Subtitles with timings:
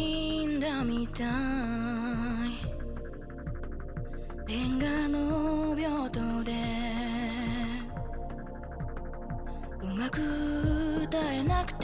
[0.00, 1.26] いんだみたい。
[4.46, 6.52] レンガの病棟で
[9.82, 11.79] うまく歌えなくて。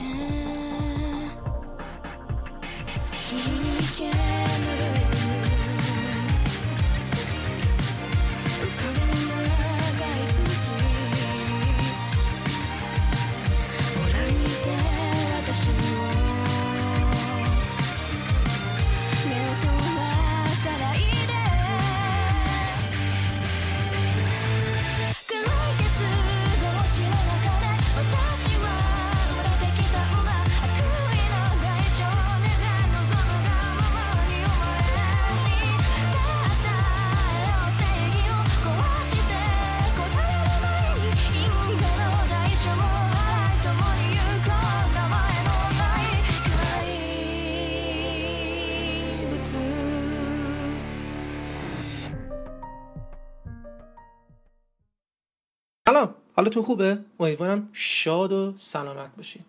[56.47, 59.43] حالتون خوبه؟ امیدوارم شاد و سلامت باشین.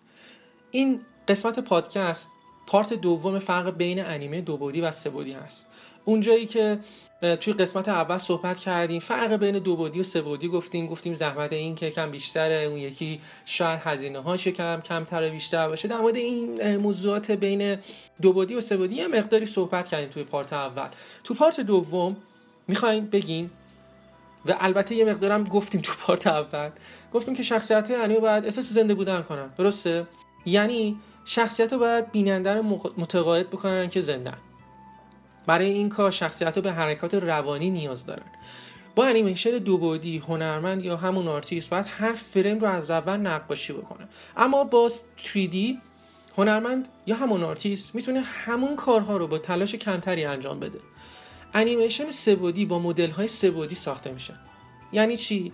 [0.72, 2.31] این قسمت پادکست
[2.67, 5.66] پارت دوم فرق بین انیمه دو بودی و سه بودی هست.
[6.06, 6.80] اونجایی که
[7.40, 11.53] توی قسمت اول صحبت کردیم فرق بین دو بودی و سه بودی گفتیم گفتیم زحمت
[11.53, 15.88] این که کم بیشتره اون یکی شاید هزینه هاش کم کمتر بیشتر باشه.
[15.88, 17.78] در مورد این موضوعات بین
[18.22, 20.88] دو بودی و سه بودی یه مقداری صحبت کردیم توی پارت اول.
[21.23, 22.18] تو پارت دوم
[22.68, 23.52] می‌خوایم بگیم
[24.46, 26.70] و البته یه مقدارم گفتیم تو part اول.
[27.14, 29.48] گفتیم که شخصیت انیمه باید احساس زنده بودن کنن.
[29.58, 30.08] درسته؟
[30.46, 32.64] یعنی شخصیتا باید بیننده رو
[32.98, 34.38] متقاعد بکنن که زندن.
[35.46, 38.26] برای این کار شخصیتا به حرکات روانی نیاز دارن.
[38.96, 43.74] با انیمیشن دو بعدی هنرمند یا همون آرتیست باید هر فریم رو از اول نقاشی
[43.74, 44.08] بکنه.
[44.38, 44.92] اما با
[45.26, 45.56] 3D
[46.38, 50.80] هنرمند یا همون آرتیست می‌تونه همون کارها رو با تلاش کمتری انجام بده.
[51.57, 54.34] انیمیشن سه بعدی با مدل های سه بعدی ساخته میشه.
[54.91, 55.53] یعنی چی؟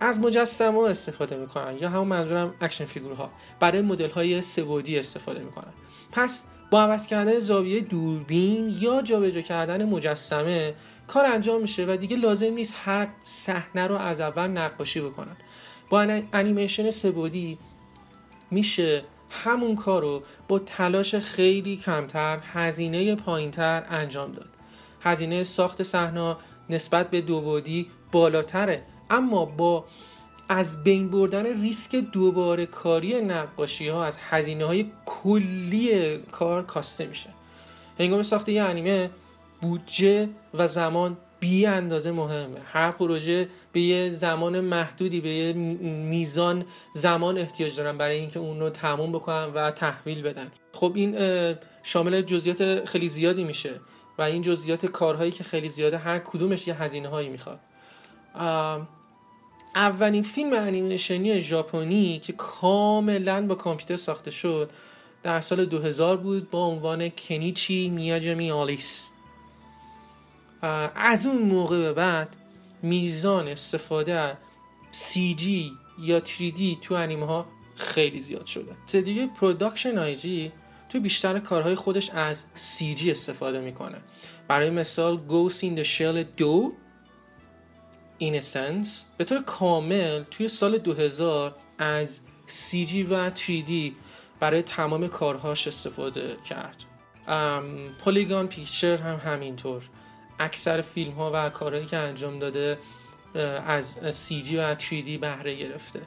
[0.00, 4.98] از مجسمه استفاده می‌کنن یا همون منظورم action figure ها برای مدل های سه بعدی
[4.98, 5.72] استفاده می‌کنن.
[6.12, 10.74] پس با عوض کردن زاویه دوربین یا جابجا کردن مجسمه
[11.06, 15.36] کار انجام میشه و دیگه لازم نیست هر صحنه رو از اول نقاشی بکنن.
[15.90, 16.00] با
[16.32, 17.58] انیمیشن سه بعدی
[18.50, 24.53] میشه همون کار رو با تلاش خیلی کمتر هزینه پایینتر انجام داد.
[25.04, 26.36] هزینه ساخت صحنه
[26.70, 28.82] نسبت به دو بودی بالاتره.
[29.10, 29.84] اما با
[30.48, 37.30] از بین بردن ریسک دوباره کاری نقاشی ها از هزینه های کلی کار کاسته میشه.
[37.98, 39.10] هنگام ساخت یه انیمه
[39.60, 42.60] بودجه و زمان بی اندازه مهمه.
[42.64, 46.64] هر پروژه به یه زمان محدودی به یه میزان
[46.94, 50.52] زمان احتیاج دارن برای اینکه اون رو تموم بکنن و تحویل بدن.
[50.72, 51.14] خب این
[51.82, 53.80] شامل جزئیات خیلی زیادی میشه.
[54.18, 57.60] و این جزئیات کارهایی که خیلی زیاده هر کدومش یه هزینه هایی می‌خواد
[59.74, 64.70] اولین فیلم انیمیشنی ژاپنی که کاملا با کامپیوتر ساخته شد
[65.22, 69.08] در سال 2000 بود با عنوان کنیچی میاجمی آلیس.
[70.94, 72.36] از اون موقع به بعد
[72.82, 74.38] میزان استفاده
[74.92, 75.42] CG
[75.98, 77.46] یا 3D تو انیمه ها
[77.76, 78.76] خیلی زیاد شده.
[78.84, 83.98] استودیو Production I.G تو بیشتر کارهای خودش از CG استفاده می‌کنه.
[84.48, 86.72] برای مثال Ghost in the Shell 2
[88.20, 93.92] In به طور کامل توی سال 2000 از CG و 3D
[94.40, 96.84] برای تمام کارهاش استفاده کرد.
[97.98, 99.82] Polygon Picture هم همینطور.
[100.38, 102.78] اکثر فیلم ها و کارهایی که انجام داده
[103.66, 106.00] از CG و 3D بهره گرفته.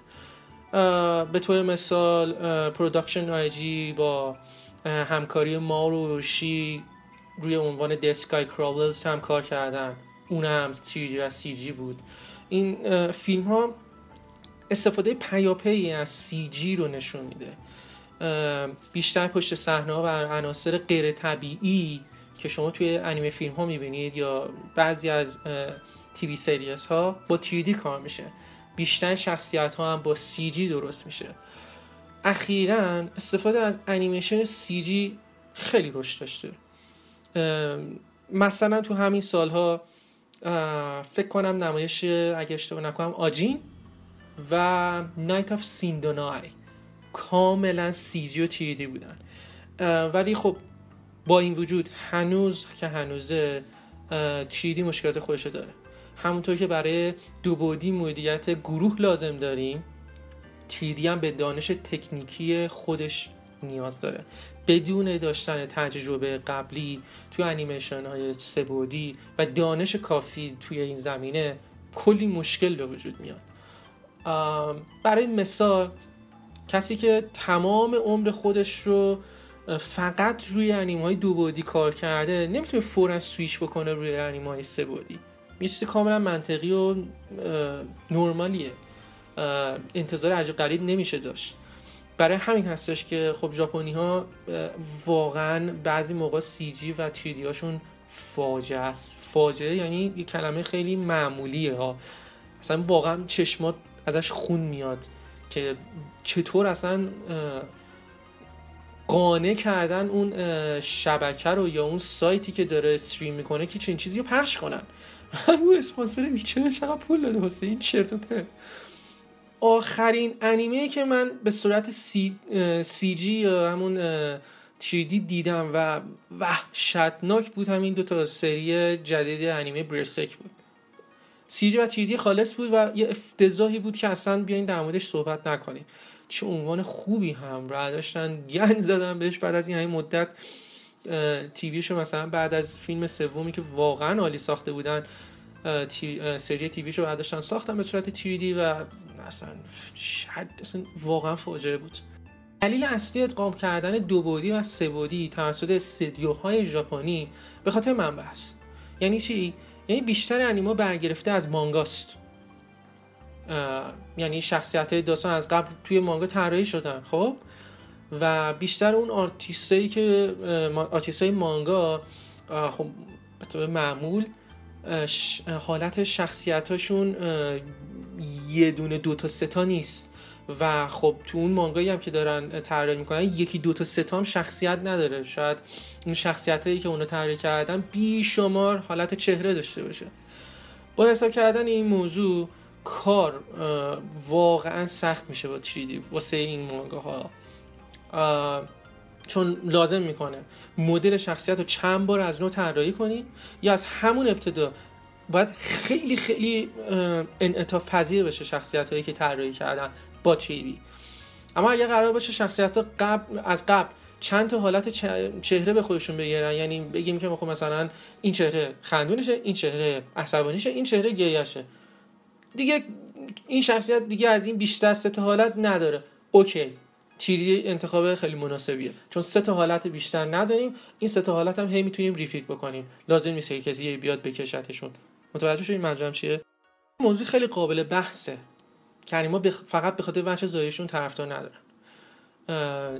[1.31, 2.33] به طور مثال
[2.69, 4.37] Production I با
[4.85, 6.83] همکاری ما شی
[7.41, 9.95] روی عنوان The Sky Crawlers هم کار کردن.
[10.29, 11.99] اون هم 3D و CG بود.
[12.49, 13.75] این فیلم ها
[14.71, 17.57] استفاده پیاپی از CG رو نشون میده.
[18.93, 22.01] بیشتر پشت صحنه و عناصر غیر طبیعی
[22.37, 25.37] که شما توی انیمه فیلم ها می‌بینید یا بعضی از
[26.15, 28.23] TV series ها با 3D کار میشه.
[28.75, 31.25] بیشتر شخصیت ها هم با CG درست میشه.
[32.27, 35.17] اخیرا استفاده از انیمیشن CG
[35.53, 36.49] خیلی رشد داشته.
[38.31, 39.81] مثلا تو همین سالها
[41.13, 43.59] فکر کنم نمایش اگه اشتباه نکنم آجین
[44.51, 46.41] و Knights of Sidonia
[47.13, 49.17] کاملا CG و 3D بودن.
[50.09, 50.57] ولی خب
[51.27, 53.63] با این وجود هنوز که هنوزه
[54.49, 55.69] تیدی مشکلات خودشو داره.
[56.23, 57.13] همونطور که برای
[57.43, 59.83] دو بودی مدیریت گروه لازم داریم
[60.69, 63.29] تیدی هم به دانش تکنیکی خودش
[63.63, 64.25] نیاز داره.
[64.67, 71.57] بدون داشتن تجربه قبلی توی انیمیشن های سبودی و دانش کافی توی این زمینه
[71.95, 73.41] کلی مشکل به وجود میاد.
[75.03, 75.91] برای مثال
[76.67, 79.19] کسی که تمام عمر خودش رو
[79.79, 84.63] فقط روی انیمه های دو بودی کار کرده نمی‌تونه فورا سویش بکنه روی انیمه های
[84.63, 85.19] سه بودی
[85.61, 86.95] یه کاملا منطقی و
[88.11, 88.71] نرمالیه.
[89.95, 91.55] انتظار عجب غریب نمیشه داشت.
[92.17, 94.25] برای همین هستش که خب ژاپنی ها
[95.05, 99.17] واقعا بعضی موقع سی جی و تریدی هاشون فاجعه است.
[99.21, 101.95] فاجعه یعنی یه کلمه خیلی معمولیه ها.
[102.59, 103.75] اصلا واقعا چشمات
[104.05, 105.05] ازش خون میاد
[105.49, 105.75] که
[106.23, 107.07] چطور اصلا
[109.07, 110.31] قانع کردن اون
[110.79, 114.81] شبکه رو یا اون سایتی که داره استریم می‌کنه که چنین چیزی رو پخش کنن.
[115.47, 118.45] اون اسپانسر میچنه چقدر پول داده واسه این چرت و پرت.
[119.59, 122.35] آخرین انیمه که من به صورت سی,
[122.83, 123.97] سی جی یا همون
[124.79, 126.01] تریدی دیدم و
[126.39, 130.51] وحشتناک بود همین دو تا سری جدید انیمه برسک بود.
[131.47, 135.47] سی و تیدی خالص بود و یه افتضاحی بود که اصلا بیاین در موردش صحبت
[135.47, 135.85] نکنیم.
[136.27, 140.27] چه عنوان خوبی هم را داشتن گند زدن بهش بعد از این همین مدت
[141.53, 145.03] تیویشو مثلا بعد از فیلم سومی که واقعا عالی ساخته بودن
[145.89, 148.75] تی، سری تیویشو برداشتن ساختن به صورت تیریدی و
[149.27, 149.49] اصلا
[150.61, 151.97] اصلا واقعا فاجعه بود.
[152.61, 157.29] دلیل اصلی ادغام کردن دو بودی و سه بودی توسط استدیوهای ژاپنی
[157.63, 158.55] به خاطر منبع است
[158.99, 159.53] یعنی چی؟
[159.87, 162.17] یعنی بیشتر انیمه ها برگرفته از مانگاست.
[164.17, 167.35] یعنی شخصیت های داستان از قبل توی مانگا طراحی شدن خب؟
[168.11, 170.35] و بیشتر اون آرتیستایی که
[170.91, 172.01] آرتیست های مانگا
[172.49, 172.87] خب
[173.53, 174.25] به معمول
[175.67, 177.15] حالت شخصیتاشون
[178.49, 180.09] یه دونه دو تا سه تا نیست.
[180.59, 184.23] و خب تو اون مانگایی هم که دارن طراحی می‌کنن یکی دو تا سه هم
[184.23, 185.23] شخصیت نداره.
[185.23, 185.57] شاید
[186.05, 190.05] اون شخصیت هایی که اونو طراحی کردن بیشمار حالت چهره داشته باشه.
[190.95, 192.49] با حساب کردن این موضوع
[192.83, 193.43] کار
[194.29, 197.29] واقعا سخت میشه با 3D واسه این مانگاها.
[199.27, 200.37] چون لازم می‌کنه
[200.77, 203.25] مدل شخصیت رو چند بار از نو طراحی کنی
[203.61, 204.71] یا از همون ابتدا
[205.29, 206.69] باید خیلی خیلی
[207.39, 209.89] انعطاف پذیر بشه شخصیت هایی که طراحی کردن
[210.23, 210.77] با تیوی
[211.55, 213.89] اما اگه قرار باشه شخصیت ها قبل از قبل
[214.19, 214.89] چند تا حالت
[215.41, 217.89] چهره به خودشون بگیرن یعنی بگیم که خب مثلا
[218.21, 221.63] این چهره خندونشه این چهره عصبانیشه این چهره گیاشه
[222.55, 222.83] دیگه
[223.47, 226.03] این شخصیت دیگه از این بیشتر سه تا حالت نداره.
[226.31, 226.73] اوکی
[227.19, 228.91] تیری انتخاب خیلی مناسبیه.
[229.09, 232.85] چون سه تا حالت بیشتر نداریم این سه تا حالت هم هی می‌تونیم ریپیت بکنیم.
[233.09, 234.89] لازم نیست که کسی بیاد بکشتشون.
[235.35, 236.41] متوجه شدید منظورم چیه؟
[236.99, 238.37] موضوع خیلی قابل بحثه.
[239.05, 241.59] که ما فقط به خاطر وجه زایشون طرفدار ندارن.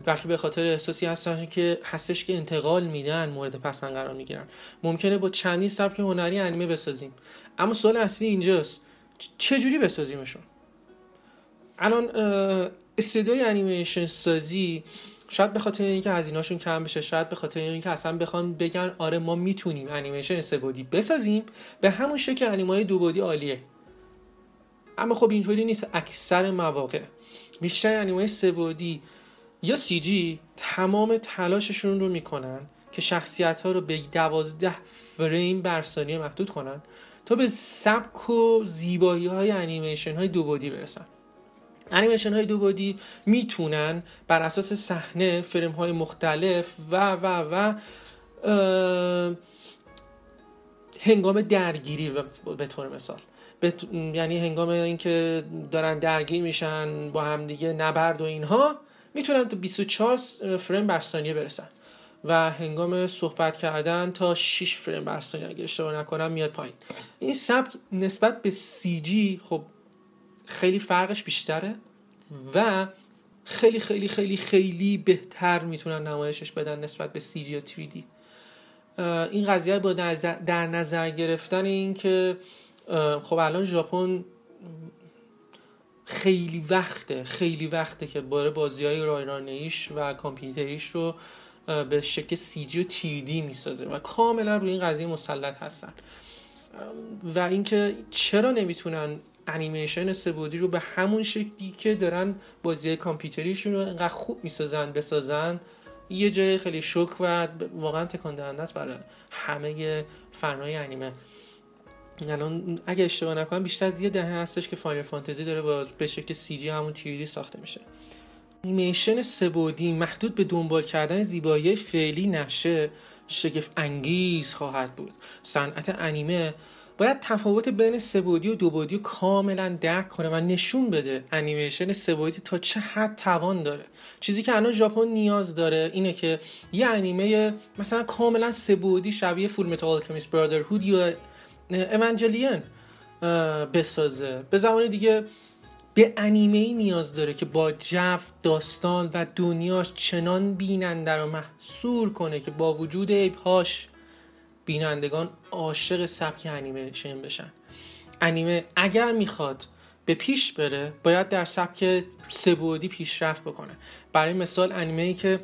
[0.06, 4.48] بلکه به خاطر احساسی هستن که هستش که انتقال میدن مورد پسند قرار می‌گیرن.
[4.84, 7.14] ممکنه با چندین سبک هنری انیمه بسازیم.
[7.58, 8.82] اما سوال اصلی اینجاست.
[9.38, 10.42] چجوری بسازیمشون؟
[11.80, 12.10] الان
[12.98, 14.84] استودیوی انیمیشن سازی
[15.30, 19.20] شاید به خاطر اینکه هزینه‌شون کم بشه شاید به خاطر اینکه اصلا بخوان بگن آره
[19.20, 20.58] ما می‌تونیم انیمیشن سه
[20.92, 21.44] بسازیم.
[21.82, 23.60] به همون شکل انیمای دو بودی عالیه.
[24.98, 27.02] اما خب اینطوری نیست اکثر مواقع.
[27.62, 28.52] بیشتر انیمای سه
[29.62, 32.60] یا سی جی تمام تلاششون رو می‌کنن
[32.92, 34.76] که شخصیت ها رو به دوازده
[35.18, 36.82] فریم بر ثانیه محدود کنن
[37.26, 41.06] تا به سبک و زیبایی های انیمیشن های دو بودی برسن.
[41.92, 47.74] انیمیشن های دو بودی می‌تونن بر اساس صحنه فریم های مختلف و و و
[51.02, 52.12] هنگام درگیری
[52.58, 53.20] به طور مثال.
[53.92, 58.76] یعنی هنگام اینکه دارن درگیر میشن با همدیگه نبرد و اینها
[59.14, 60.18] می‌تونن تا 24
[60.58, 61.68] فریم بر ثانیه برسن.
[62.24, 66.74] و هنگام صحبت کردن تا 6 فریم بر ثانیه اگه اشتباه نکنم میاد پایین.
[67.20, 69.62] این سبک نسبت به سی جی خب
[70.48, 71.76] خیلی فرقش بیشتره
[72.54, 72.88] و
[73.46, 78.04] خیلی خیلی خیلی خیلی بهتر می‌تونن نمایشش بدن نسبت به سی و 3
[79.32, 82.38] این قضیه با در نظر گرفتن این که
[83.24, 84.26] خب الان ژاپن
[86.06, 91.16] خیلی وقته خیلی وقته که باره بازی های رایرانیش و کامپیوتریش رو
[91.90, 95.94] به شکل سی جی و تیریدی می‌سازه و کاملا روی این قضیه مسلط هستن.
[97.24, 103.80] و اینکه چرا نمی‌تونن انیمیشن سه‌بعدی رو به همون شکلی که دارن بازی کامپیوتریشون رو
[103.80, 105.60] اینقدر خوب می‌سازن بسازن
[106.10, 108.96] یه جای خیلی شیک و واقعا تکان دهنده است برای
[109.32, 111.12] همه فنهای انیمه.
[112.30, 116.08] الان اگه اشتباه نکنم بیشتر از یه دهه هستش که Final Fantasy داره با به
[116.08, 117.82] شکل CG همون 3D ساخته میشه.
[118.64, 122.90] انیمیشن سه‌بعدی محدود به دنبال کردن زیبایی فعلی نشه
[123.28, 125.12] شگفت انگیز خواهد بود.
[125.44, 126.54] صنعت انیمه
[126.98, 132.58] باید تفاوت بین سبودی و دوبودی کاملا درک کنه و نشون بده انیمیشن سبودی تا
[132.58, 133.86] چه حد توان داره.
[134.20, 136.40] چیزی که الان ژاپن نیاز داره اینه که
[136.72, 141.14] یه انیمه مثلا کاملا سبودی شبیه فول متال الکمیست برادرهود یا
[141.70, 142.64] ایونجلیان
[143.74, 144.44] بسازه.
[144.50, 145.24] به زمان دیگه
[145.94, 152.14] به انیمه ای نیاز داره که با جو داستان و دنیاش چنان بیننده رو محصور
[152.14, 153.88] کنه که با وجود عیبهاش
[154.68, 157.52] بینندگان عاشق سبک انیمیشن بشن.
[158.22, 159.66] انیمه اگر می‌خواد
[160.06, 163.78] به پیش بره باید در سبک سبودی پیشرفت بکنه.
[164.14, 165.40] برای مثال انیمه ای که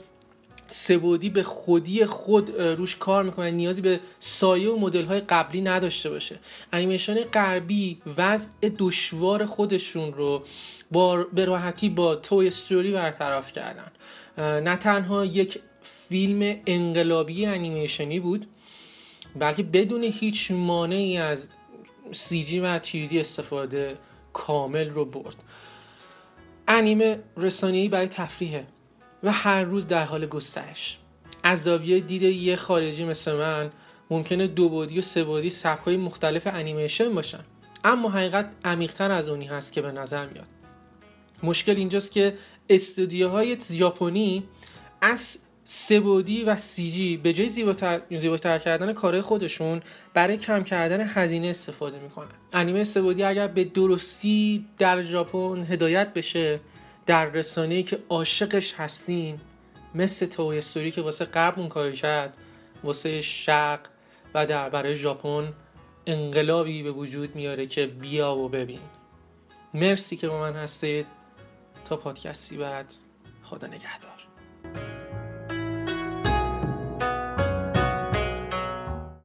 [0.67, 6.09] سبودی به خودی خود روش کار می‌کنه نیازی به سایه و مدل های قبلی نداشته
[6.09, 6.39] باشه.
[6.73, 10.43] انیمیشن غربی وضع دشوار خودشون رو
[10.91, 13.91] با به راحتی با توی استوری برطرف کردن.
[14.37, 18.47] نه تنها یک فیلم انقلابی انیمیشنی بود
[19.39, 21.47] بلکه بدون هیچ مانعی از
[22.11, 23.97] سی جی و تیریدی استفاده
[24.33, 25.35] کامل رو برد.
[26.67, 28.67] انیمه رسانه‌ای برای تفریحه
[29.23, 30.97] و هر روز در حال گسترش.
[31.43, 33.71] از زاویه دید یه خارجی مثل من
[34.09, 37.43] ممکنه دو بودی و سه بودی سبکای مختلف انیمیشن باشن.
[37.83, 40.47] اما حقیقت عمیقتر از اونی هست که به نظر میاد.
[41.43, 42.37] مشکل اینجاست که
[42.69, 44.43] استودیوهای ژاپنی
[45.01, 49.81] از سبودی و سی جی به جای زیباتر, زیباتر کردن کارهای خودشون
[50.13, 52.27] برای کم کردن هزینه استفاده می‌کنن.
[52.53, 56.59] انیمه سبودی اگر به درستی در ژاپن هدایت بشه
[57.05, 59.41] در رسانه‌ای که عاشقش هستیم
[59.95, 62.37] مثل توی استوری که واسه قبل اون کاری کرد
[62.83, 63.79] واسه شق
[64.33, 65.53] و در برای ژاپن
[66.05, 68.79] انقلابی به وجود میاره که بیا و ببین.
[69.73, 71.07] مرسی که با من هستید.
[71.85, 72.93] تا پادکستی بعد
[73.43, 74.32] خدا نگهدار.